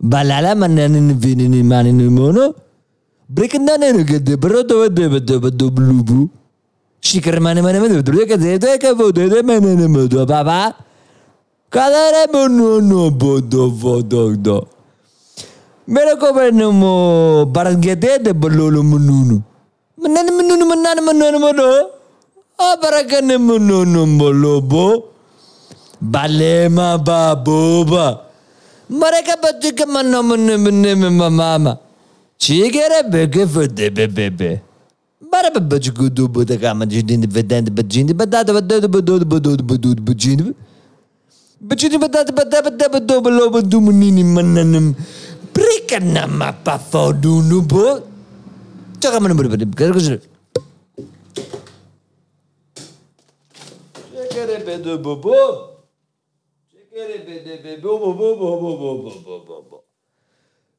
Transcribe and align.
balala 0.00 0.54
mananın 0.54 1.22
vinini 1.22 1.62
manini 1.62 2.08
mono. 2.08 2.54
Brekendan 3.28 3.82
en 3.82 4.06
gede 4.06 4.42
blue 5.76 6.06
blue. 6.06 6.28
Sticker 7.02 7.42
mana 7.42 7.58
mana 7.66 7.82
mana 7.82 7.98
tu 7.98 8.14
dia 8.14 8.24
kata 8.30 8.62
tu 8.62 8.66
dia 8.66 8.78
kata 8.78 8.94
tu 8.94 9.10
dia 9.26 9.42
mana 9.42 9.74
mana 9.74 9.86
mana 9.90 10.06
tu 10.06 10.22
apa 10.22 10.36
apa? 10.46 10.60
Kalau 11.66 11.98
ada 11.98 12.30
mana 12.30 12.78
mana 12.78 13.10
bodoh 13.10 13.68
bodoh 13.74 14.30
tu. 14.38 14.60
Mereka 15.82 16.14
kau 16.22 16.30
pernah 16.30 16.70
mau 16.70 17.42
barang 17.42 17.82
gede 17.82 18.22
de 18.22 18.30
berlalu 18.30 18.86
menunu. 18.86 19.42
Mana 19.98 20.30
menunu 20.30 20.62
mana 20.62 20.94
menunu 21.02 21.38
mana 21.42 21.50
mana? 21.50 21.68
Apa 22.54 22.86
raga 22.86 23.18
mana 23.18 23.34
menunu 23.34 24.02
bolobo? 24.14 25.10
Balema 25.98 27.02
baboba. 27.02 28.30
Mereka 28.86 29.42
betul 29.42 29.74
ke 29.74 29.84
mana 29.90 30.22
mana 30.22 30.54
mana 30.54 31.10
mama? 31.10 31.72
Cikere 32.38 33.02
begitu 33.10 33.66
de 33.66 33.90
bebe 33.90 34.06
bebe. 34.06 34.71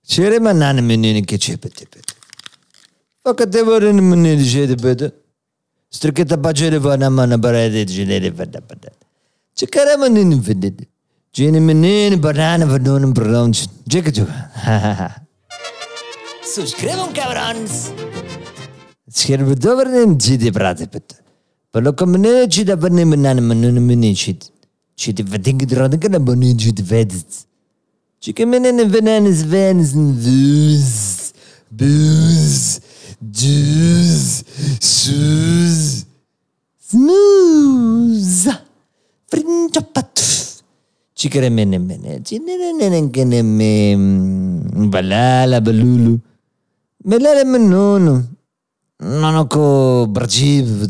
Çereme 0.03 0.59
nanemenin 0.59 1.23
keçepetepet. 1.23 2.22
Fakat 3.23 3.53
devrenin 3.53 4.23
ne 4.23 4.37
diyeceği 4.37 4.83
böyle. 4.83 5.11
Strikete 5.89 6.43
bacayla 6.43 6.83
bana 6.83 7.17
bana 7.17 7.43
bana 7.43 7.57
edeceğileri 7.57 8.37
bana 8.37 8.53
bana. 8.53 8.91
Çıkaramanın 9.55 10.45
dedi. 10.47 10.87
Jeniminin 11.33 12.23
banana 12.23 12.73
ve 12.73 12.85
donun 12.85 13.15
brunch. 13.15 13.59
Cıkı 13.89 14.13
cıkı. 14.13 14.31
Subscribe 16.43 17.13
cabrons. 17.15 17.89
Скребе 19.13 19.55
добър 19.55 19.87
ден, 19.87 20.17
чиди, 20.17 20.51
брате, 20.51 20.87
пет. 20.87 21.21
Палока 21.71 22.05
мене, 22.05 22.49
че 22.49 22.65
да 22.65 22.75
бъдне 22.77 23.05
мене, 23.05 23.41
мене, 23.41 23.71
не 23.71 23.79
мене, 23.79 24.15
чиди. 24.15 24.47
Чиди, 24.95 25.23
вединки, 25.23 25.65
драдъка, 25.65 26.09
да 26.09 26.19
бъдне, 26.19 26.57
чиди, 26.57 26.83
ведец. 26.83 27.45
Чека 28.21 28.45
мене, 28.45 28.71
не 28.71 28.85
венен, 28.85 29.33
звен, 29.33 29.83
звен, 29.83 30.11
бюз, 30.23 31.33
бюз. 31.71 32.62
Juice. 33.31 34.43
Shoes. 34.81 36.05
Smooth. 36.79 38.49
Frinchapat. 39.27 40.19
Chikere 41.15 41.49
mene 41.49 41.79
mene. 41.79 42.21
Chinere 42.23 42.73
nene 42.73 43.09
kene 43.11 43.41
me. 43.43 43.95
Balala 44.89 45.61
balulu. 45.61 46.19
Melele 47.05 47.43
menono. 47.45 48.23
Nono 48.99 49.47
ko 49.47 50.07
brajiv. 50.07 50.87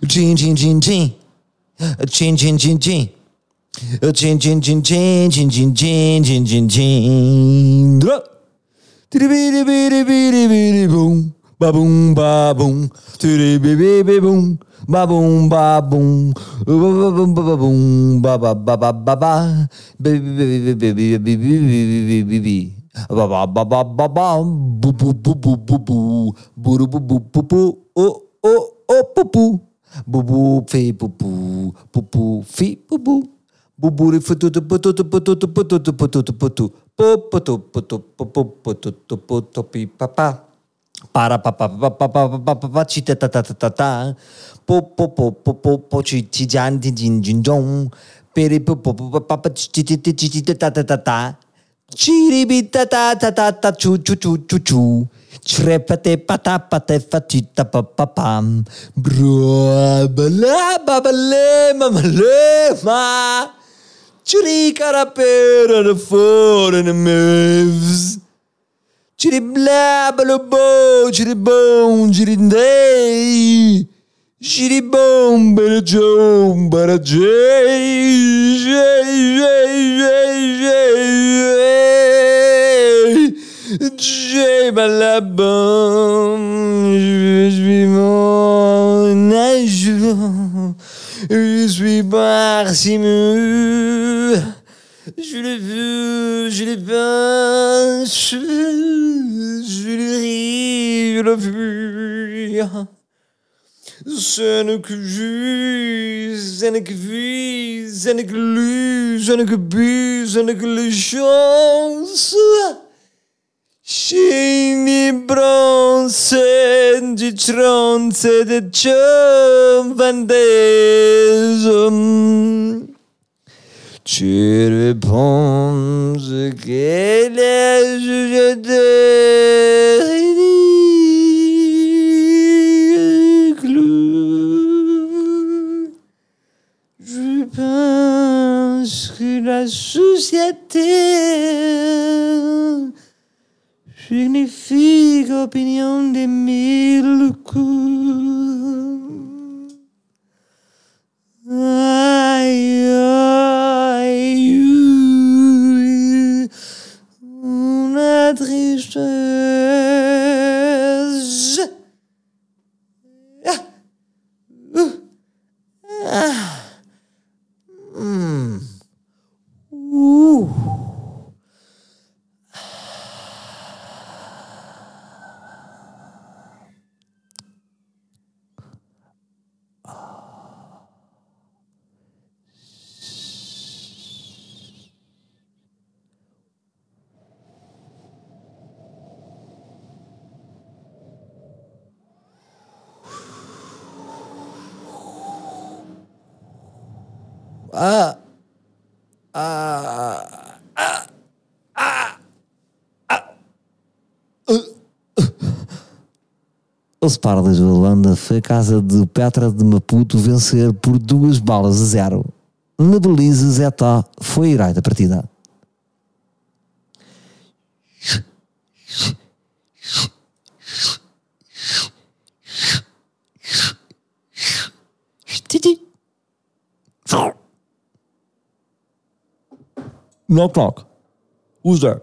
Chin 0.07 0.37
chin 0.37 0.55
chin 0.55 0.81
chin. 0.81 1.13
Chin 2.09 2.37
chin 2.37 2.57
chin 2.57 2.79
chin. 2.79 3.09
Chin 4.13 4.39
chin 4.39 4.61
chin 4.61 4.81
chin 4.81 5.29
chin 5.29 5.51
chin 5.51 5.75
chin 5.75 6.23
chin 6.23 6.45
chin 6.47 6.69
chin. 6.69 8.01
Tiri 9.11 9.27
biri 9.27 9.65
biri 9.65 10.47
biri 10.47 10.87
boom. 10.87 11.35
Ba 11.57 11.73
boom 11.73 12.13
ba 12.13 12.53
boom. 12.53 12.85
Tiri 13.17 13.57
biri 13.57 14.05
biri 14.05 14.21
boom. 14.21 14.61
Ba 14.85 15.09
boom 15.09 15.49
ba 15.49 15.81
boom. 15.81 16.37
Ba 16.69 16.73
ba 16.77 17.09
boom 17.17 17.31
ba 17.33 17.43
boom. 17.57 17.79
Ba 18.21 18.33
ba 18.37 18.53
ba 18.53 18.75
ba 18.77 18.91
ba 18.93 19.15
ba. 19.17 19.33
Baby 19.97 20.37
baby 20.37 20.75
baby 20.77 21.05
baby 21.17 21.33
baby 21.41 21.81
baby 21.89 22.19
baby. 22.29 22.59
Ba 23.09 23.25
ba 23.25 23.49
ba 23.49 23.63
ba 23.65 23.81
ba 23.89 24.07
ba. 24.09 24.27
Bu 24.45 24.93
bu 24.93 25.17
bu 25.17 25.33
bu 25.33 25.53
bu 25.57 25.77
bu. 25.81 25.97
Bu 26.61 26.71
bu 26.85 26.99
bu 27.01 27.17
bu 27.33 27.41
bu. 27.49 27.61
Oh 27.97 28.15
oh 28.45 28.63
oh 28.93 29.03
bu 29.17 29.23
bu. 29.33 29.45
Bu 30.05 30.19
bu 30.29 30.39
fe 30.69 30.93
bu 30.93 31.09
bu. 31.09 31.31
Bu 31.89 32.01
bu 32.13 32.45
fe 32.45 32.77
bu 32.85 33.01
bu. 33.01 33.17
Buburi 33.77 34.21
fututu 34.25 34.61
pututu 34.65 35.05
pututu 35.05 35.53
pututu 35.53 35.93
pututu 35.93 36.33
putu 36.33 36.65
putu 36.97 37.53
putu 37.61 37.97
putu 38.17 38.49
putu 38.65 39.17
putu 39.21 39.61
pi 39.69 39.85
papa 39.87 40.49
para 41.13 41.39
papa 41.39 41.69
papa 41.69 42.09
papa 42.09 42.55
papa 42.57 42.83
chi 42.85 43.03
ta 43.03 43.15
ta 43.15 43.29
ta 43.29 43.43
ta 43.43 43.55
ta 43.55 43.71
ta 43.71 43.91
po 44.67 44.83
po 44.97 45.09
po 45.13 45.33
po 45.33 45.53
po 45.55 45.79
po 45.79 45.99
chi 46.03 46.29
chi 46.29 46.47
jan 46.47 46.79
din 46.79 46.95
jin 46.95 47.15
jin 47.23 47.39
jong 47.43 47.91
peri 48.35 48.61
po 48.61 48.77
po 48.77 48.95
po 48.95 49.21
papa 49.21 49.51
chi 49.51 49.83
chi 49.85 49.97
chi 50.01 50.13
chi 50.15 50.29
chi 50.29 50.43
ta 50.43 50.71
ta 50.71 50.83
ta 50.83 50.97
ta 50.97 51.19
chiri 51.93 52.47
bi 52.49 52.69
ta 52.69 52.85
ta 52.87 53.15
ta 53.15 53.31
ta 53.31 53.71
chu 53.73 53.99
chu 54.03 54.15
chu 54.17 54.31
chu 54.49 54.59
chu 54.63 54.83
Trepate 55.47 56.19
pata 56.27 56.59
pate 56.59 56.99
fatita 56.99 57.71
pa 57.71 57.79
pa 57.83 58.07
pam 58.11 58.65
bro 58.97 60.09
bala 60.11 60.75
babale 60.83 61.71
mamale 61.79 62.75
ma 62.83 63.55
Chiri 64.27 64.73
carapera 64.73 65.85
de 65.85 65.95
fora 65.95 66.83
de 66.83 66.93
meves. 66.93 68.26
Tire 69.19 69.41
blabla 69.41 70.39
bo, 70.39 71.11
tire 71.11 71.35
bon, 71.35 72.11
tire 72.11 72.37
dei. 72.37 73.89
Tire 74.43 74.83
bon, 74.83 75.55
bella 75.55 75.81
John, 75.83 76.69
bella 76.69 76.99
J'ai 83.99 84.73
mal 84.73 84.99
la 84.99 85.21
bonne, 85.21 86.99
je 86.99 87.51
suis 87.51 87.87
mon 87.87 89.31
je 91.31 91.67
suis 91.69 92.03
parsimule. 92.03 93.37
Je 95.07 95.39
le 95.39 95.57
veux, 95.57 96.51
je 96.51 96.65
l'ai 96.65 96.77
pas, 96.77 98.05
je, 98.05 98.37
je 99.65 99.89
le 99.89 100.13
je 101.15 101.23
le 101.23 101.35
veux. 101.35 102.87
Je 104.05 104.63
ne 104.63 104.77
que 104.79 104.93
vu, 104.95 106.37
je 106.37 106.81
que 106.81 106.93
vu, 106.93 107.89
je 107.89 108.23
que 108.23 108.35
lu, 108.35 109.21
je 109.21 109.33
ne 109.33 109.45
que 109.45 109.55
bu, 109.55 110.27
je 110.27 110.41
ne 110.41 110.53
que 110.55 110.67
les 110.67 110.91
chances. 110.91 112.35
Scini 113.85 115.13
bronze 115.13 116.35
di 117.15 117.33
tronze 117.33 118.45
de 118.45 118.69
ciò 118.73 118.97
réponds 124.69 126.15
que 126.17 127.29
les 127.29 127.99
juges 128.01 128.37
ridicule. 133.51 133.81
Je 137.01 137.45
pense 137.57 139.13
que 139.19 139.31
la 139.45 139.67
société 139.67 140.93
signifie 144.09 145.27
opinion 145.33 146.13
des 146.13 146.29
mille 146.29 147.33
coups. 147.43 148.36
Ah, 197.79 198.17
ah, 199.35 200.57
ah, 200.75 201.07
ah, 201.77 202.19
ah. 203.11 203.31
O 206.99 207.07
Spar 207.07 207.43
de 207.43 207.63
Holanda 207.63 208.17
foi 208.17 208.39
a 208.39 208.41
casa 208.41 208.81
de 208.81 209.05
Petra 209.09 209.51
de 209.51 209.63
Maputo 209.63 210.17
vencer 210.17 210.73
por 210.73 210.99
duas 210.99 211.39
balas 211.39 211.83
a 211.83 211.85
zero. 211.85 212.25
Na 212.79 212.99
Belize, 212.99 213.47
Zeta 213.47 214.03
foi 214.23 214.53
herói 214.53 214.73
da 214.73 214.81
partida. 214.81 215.29
Knock 230.29 230.57
knock. 230.57 230.89
Who's 231.63 231.83
there? 231.83 232.03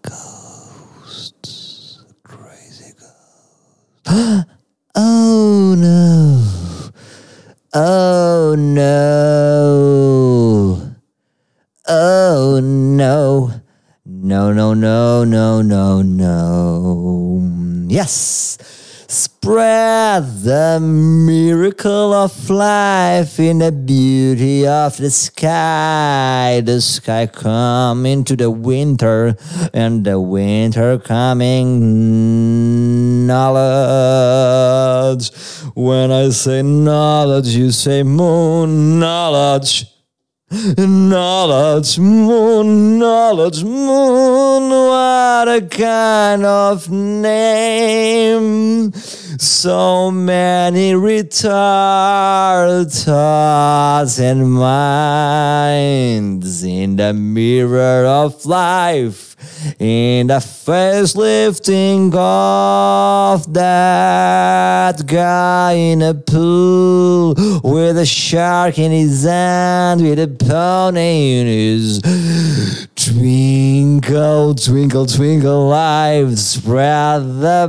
Ghosts. 0.00 2.02
Crazy 2.22 2.94
ghost. 2.98 4.06
oh 4.94 5.74
no. 5.76 6.42
Oh 7.74 8.54
no. 8.56 8.94
Oh 11.86 12.60
no. 12.62 13.50
No, 14.06 14.52
no, 14.52 14.72
no, 14.72 15.24
no, 15.24 15.60
no, 15.60 16.00
no. 16.00 17.42
Yes. 17.88 18.53
Spread 19.44 20.24
the 20.40 20.80
miracle 20.80 22.14
of 22.14 22.48
life 22.48 23.38
in 23.38 23.58
the 23.58 23.70
beauty 23.70 24.66
of 24.66 24.96
the 24.96 25.10
sky. 25.10 26.62
The 26.64 26.80
sky 26.80 27.26
coming 27.26 28.24
to 28.24 28.36
the 28.36 28.50
winter, 28.50 29.36
and 29.74 30.02
the 30.02 30.18
winter 30.18 30.98
coming 30.98 31.66
knowledge. 33.26 35.30
When 35.74 36.10
I 36.10 36.30
say 36.30 36.62
knowledge, 36.62 37.48
you 37.48 37.70
say 37.70 38.02
moon 38.02 38.98
knowledge. 38.98 39.93
Knowledge, 40.54 41.98
moon, 41.98 43.00
knowledge, 43.00 43.64
moon, 43.64 44.70
what 44.70 45.48
a 45.48 45.66
kind 45.68 46.44
of 46.44 46.88
name. 46.88 48.92
So 48.92 50.12
many 50.12 50.92
retarded 50.92 53.04
thoughts 53.04 54.20
and 54.20 54.52
minds 54.52 56.62
in 56.62 56.94
the 56.96 57.12
mirror 57.12 58.06
of 58.06 58.46
life. 58.46 59.32
In 59.78 60.26
the 60.28 60.40
facelifting 60.40 62.14
of 62.14 63.52
that 63.52 65.06
guy 65.06 65.72
in 65.72 66.00
a 66.02 66.14
pool 66.14 67.34
with 67.62 67.98
a 67.98 68.06
shark 68.06 68.78
in 68.78 68.92
his 68.92 69.24
hand, 69.24 70.02
with 70.02 70.18
a 70.18 70.28
pony 70.46 71.44
his 71.44 72.00
twinkle, 72.94 74.54
twinkle, 74.54 75.06
twinkle 75.06 75.68
life. 75.68 76.36
Spread 76.36 77.40
the 77.40 77.68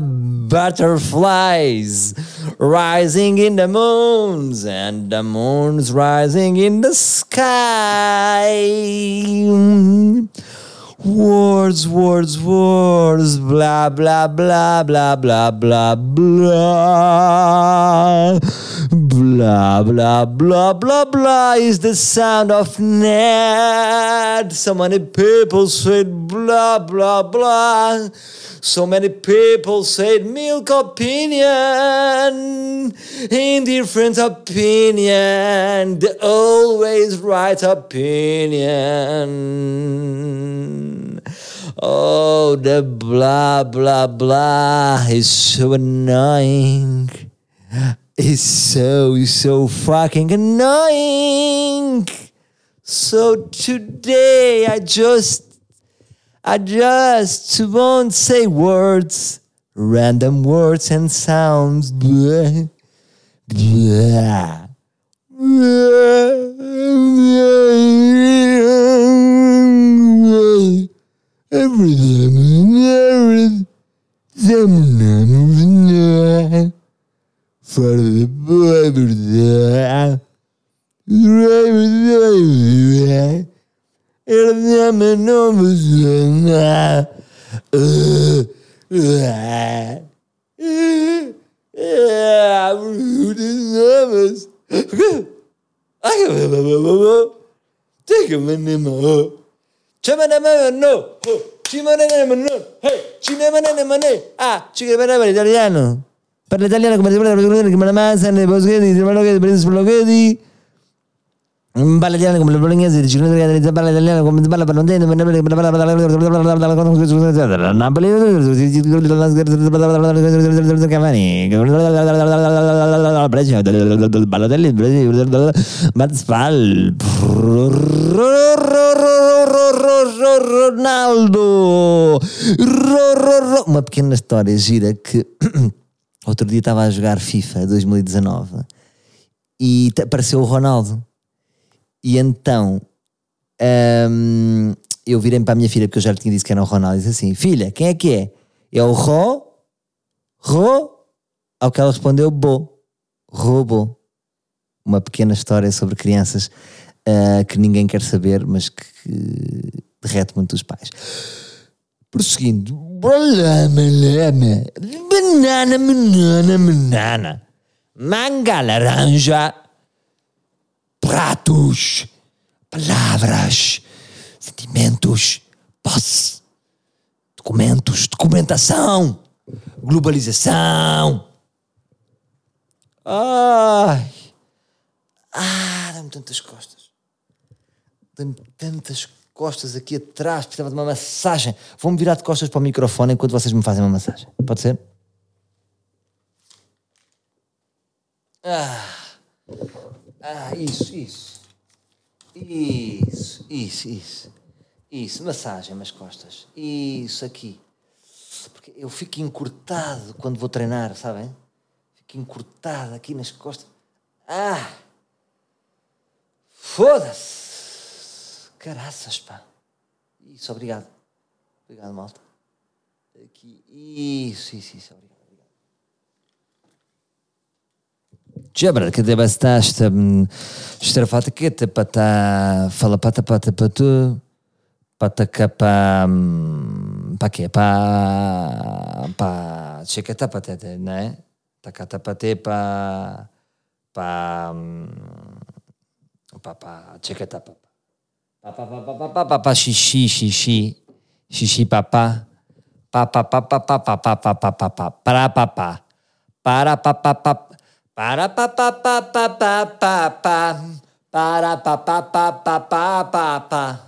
butterflies 0.50 2.14
rising 2.58 3.38
in 3.38 3.56
the 3.56 3.68
moons, 3.68 4.66
and 4.66 5.12
the 5.12 5.24
moons 5.24 5.92
rising 5.92 6.58
in 6.58 6.82
the 6.82 6.94
sky. 6.94 8.56
Words, 11.04 11.88
words, 11.88 12.42
words, 12.42 13.38
blah, 13.38 13.90
blah, 13.90 14.28
blah, 14.28 14.84
blah, 14.84 15.16
blah, 15.16 15.52
blah, 15.52 15.96
blah. 15.96 17.16
Blah, 19.16 19.82
blah, 19.84 20.26
blah, 20.26 20.74
blah, 20.74 21.06
blah 21.06 21.54
is 21.54 21.80
the 21.80 21.96
sound 21.96 22.52
of 22.52 22.78
Ned. 22.82 24.52
So 24.52 24.74
many 24.74 25.00
people 25.00 25.70
said 25.70 26.28
blah, 26.28 26.80
blah, 26.80 27.24
blah. 27.24 28.10
So 28.60 28.86
many 28.86 29.08
people 29.08 29.86
said 29.86 30.26
milk 30.26 30.70
opinion, 30.70 32.34
indifferent 33.32 34.18
opinion, 34.18 36.00
the 36.00 36.18
always 36.22 37.18
right 37.20 37.64
opinion. 37.64 39.32
Oh, 41.82 42.58
the 42.58 42.84
blah, 42.84 43.64
blah, 43.64 44.08
blah 44.08 45.06
is 45.08 45.30
so 45.30 45.72
annoying 45.72 47.10
is 48.18 48.42
so, 48.42 49.24
so 49.26 49.68
fucking 49.68 50.32
annoying. 50.32 52.08
So 52.82 53.48
today 53.48 54.66
I 54.68 54.80
just, 54.80 55.60
I 56.44 56.58
just 56.60 57.60
won't 57.62 58.14
say 58.14 58.48
words, 58.48 59.42
random 59.74 60.44
words 60.44 60.92
and 60.92 61.12
sounds. 61.12 61.92
Blah, 61.92 62.68
blah, 63.48 64.68
blah, 65.30 66.46
Every 71.52 71.96
time, 74.36 76.75
no, 105.18 105.30
italiano. 105.30 106.04
Per 106.48 106.60
l'italiana 106.60 106.96
come 106.96 107.10
per 107.10 107.38
l'italiana 107.38 107.70
come 107.70 107.86
la 107.86 107.92
masa, 107.92 108.30
le 108.32 108.46
boschini, 108.46 108.94
le 108.94 109.04
malogheti, 109.04 109.40
per 109.40 109.50
i 109.50 109.58
parla 111.76 112.16
italiano 112.16 112.38
come 112.38 112.54
il 112.54 112.60
bolognese 112.60 113.02
dice 113.02 113.20
non 113.20 113.36
deve 113.36 113.72
parla 113.74 113.90
italiano 113.90 114.24
come 114.24 114.42
si 114.42 114.48
parla 114.48 114.64
per 114.64 114.76
non 114.76 114.86
tenere 114.86 115.06
per 115.44 115.56
parla 115.56 115.72
per 115.72 115.80
la 115.80 117.74
Napoli 117.74 118.08
Cavani 120.88 121.50
Balotelli 124.26 124.74
Mazpal 125.96 126.96
Ronaldo 130.48 132.22
non 133.68 133.84
che 133.90 134.16
storia 134.16 134.58
Sirek 134.58 135.26
outro 136.30 136.48
dia 136.48 136.60
estava 136.60 136.84
a 136.84 136.90
jogar 136.90 137.20
FIFA 137.20 137.68
2019 137.68 138.64
e 139.60 139.90
apareceu 140.02 140.40
o 140.40 140.46
Ronaldo. 140.46 141.04
E 142.04 142.18
então 142.18 142.82
um, 144.10 144.74
eu 145.06 145.20
virei 145.20 145.40
para 145.40 145.54
a 145.54 145.56
minha 145.56 145.70
filha, 145.70 145.88
porque 145.88 146.00
eu 146.00 146.04
já 146.04 146.12
lhe 146.12 146.18
tinha 146.18 146.34
dito 146.34 146.44
que 146.44 146.52
era 146.52 146.62
o 146.62 146.66
Ronaldo, 146.66 146.98
e 146.98 147.00
disse 147.00 147.10
assim: 147.12 147.34
Filha, 147.34 147.72
quem 147.72 147.88
é 147.88 147.94
que 147.94 148.14
é? 148.14 148.34
É 148.72 148.84
o 148.84 148.92
Ro? 148.92 149.44
Ro? 150.38 150.92
Ao 151.60 151.72
que 151.72 151.80
ela 151.80 151.92
respondeu: 151.92 152.30
Bo. 152.32 152.76
Robô. 153.30 153.96
Uma 154.86 155.02
pequena 155.02 155.34
história 155.34 155.72
sobre 155.72 155.96
crianças 155.96 156.48
uh, 157.08 157.44
que 157.48 157.58
ninguém 157.58 157.88
quer 157.88 158.02
saber, 158.02 158.46
mas 158.46 158.70
que, 158.70 158.86
que 159.04 159.84
derrete 160.02 160.36
muito 160.36 160.54
os 160.54 160.64
pais. 160.64 160.90
Prosseguindo. 162.12 162.95
Banana, 163.06 163.70
banana, 165.78 166.58
banana. 166.58 167.48
Manga 167.96 168.62
laranja. 168.62 169.54
Pratos. 171.00 172.08
Palavras. 172.68 173.82
Sentimentos. 174.40 175.44
Posse. 175.84 176.42
Documentos. 177.38 178.08
Documentação. 178.08 179.20
Globalização. 179.78 181.28
Ai. 183.06 184.12
Ah, 185.32 185.92
dá-me 185.94 186.10
tantas 186.10 186.40
costas. 186.40 186.90
Dá-me 188.18 188.34
tantas 188.58 189.06
costas 189.06 189.25
aqui 189.76 189.98
atrás. 189.98 190.46
Precisava 190.46 190.70
de 190.70 190.76
uma 190.76 190.86
massagem. 190.86 191.56
Vou-me 191.78 191.98
virar 191.98 192.16
de 192.16 192.24
costas 192.24 192.48
para 192.48 192.60
o 192.60 192.62
microfone 192.62 193.14
enquanto 193.14 193.32
vocês 193.32 193.52
me 193.52 193.62
fazem 193.62 193.84
uma 193.84 193.90
massagem. 193.90 194.28
Pode 194.46 194.62
ser? 194.62 194.80
Ah. 198.44 198.96
Ah, 200.22 200.56
isso, 200.56 200.96
isso. 200.96 201.42
Isso, 202.34 203.46
isso, 203.50 203.90
isso. 203.90 204.34
Isso, 204.92 205.24
massagem 205.24 205.76
nas 205.76 205.92
costas. 205.92 206.48
Isso 206.56 207.26
aqui. 207.26 207.60
Porque 208.54 208.74
eu 208.78 208.88
fico 208.88 209.20
encurtado 209.20 210.14
quando 210.16 210.40
vou 210.40 210.48
treinar, 210.48 210.96
sabem? 210.96 211.36
Fico 211.96 212.18
encurtado 212.18 212.94
aqui 212.94 213.14
nas 213.14 213.32
costas. 213.32 213.68
Ah! 214.28 214.72
Foda-se! 216.50 217.35
Caraças, 218.66 219.20
pá. 219.20 219.44
Isso, 220.26 220.52
obrigado. 220.52 220.88
Obrigado, 221.66 221.94
malta. 221.94 222.20
Aqui. 223.24 223.64
Isso, 223.70 224.56
isso, 224.56 224.76
isso, 224.76 224.92
obrigado. 224.96 225.14
Jabra, 228.58 228.90
que 228.90 229.04
deve 229.04 229.24
estar 229.24 229.60
esta 229.60 229.86
estrafata 230.82 231.30
que 231.30 231.52
te 231.52 231.68
pata 231.68 232.68
fala 232.72 232.98
pata 232.98 233.22
pata 233.22 233.52
patu 233.52 234.20
pata 234.98 235.28
capa 235.28 236.08
pa 237.20 237.30
que 237.30 237.48
pa 237.50 239.08
pa 239.16 239.84
chiqueta 239.86 240.28
patete, 240.28 240.78
né? 240.78 241.18
Takata 241.62 242.00
pate 242.00 242.36
pa 242.38 243.30
pa 243.94 244.56
pa 246.42 246.56
pa 246.56 246.98
chiqueta 247.04 247.40
pa 247.40 247.65
Papá, 248.46 249.56
xixi, 249.56 250.08
xixi, 250.08 250.78
xixi, 251.28 251.66
papá. 251.66 252.28
Papá, 252.92 253.24
papá, 253.24 253.60
papá, 253.60 253.98
papá, 253.98 254.52
papá, 254.54 254.92
para, 254.92 255.30
papá. 255.30 255.82
Para, 256.44 256.78
papá. 256.78 257.50
Para, 257.96 258.30
papá, 258.30 258.72
papá, 258.72 259.66
papá. 259.66 260.62
Para, 261.10 261.58
papá, 261.58 262.02
papá, 262.04 262.32
papá, 262.34 263.04
papá. 263.06 263.80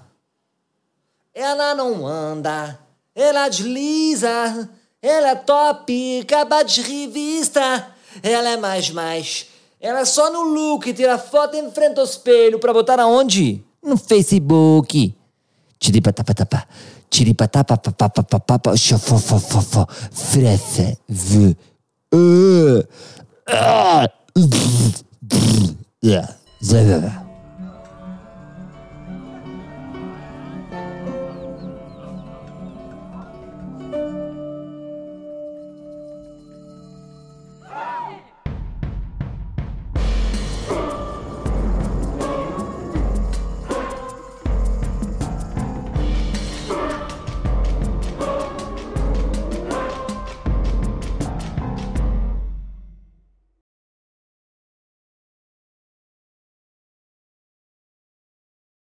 Ela 1.35 1.75
não 1.75 2.07
anda, 2.07 2.79
ela 3.13 3.47
desliza, 3.49 4.67
ela 4.99 5.29
é 5.29 5.35
top, 5.35 6.25
capa 6.25 6.63
de 6.63 6.81
revista. 6.81 7.91
Ela 8.23 8.49
é 8.49 8.57
mais, 8.57 8.89
mais. 8.89 9.49
Ela 9.79 9.99
é 9.99 10.05
só 10.05 10.31
no 10.31 10.41
look, 10.41 10.91
tira 10.93 11.19
foto 11.19 11.55
espelho 12.03 12.57
botar 12.73 12.99
aonde? 12.99 13.66
no 13.87 13.97
Facebook. 13.97 14.93
Tiripatatapá. 15.79 16.67
Tiripatatapapapapapapa. 17.09 18.75
Chofofofofo. 18.75 19.87
Frefe. 20.11 20.97
V. 21.07 21.55
Uh. 22.11 22.83
Uh. 23.47 24.07
yeah, 26.01 26.27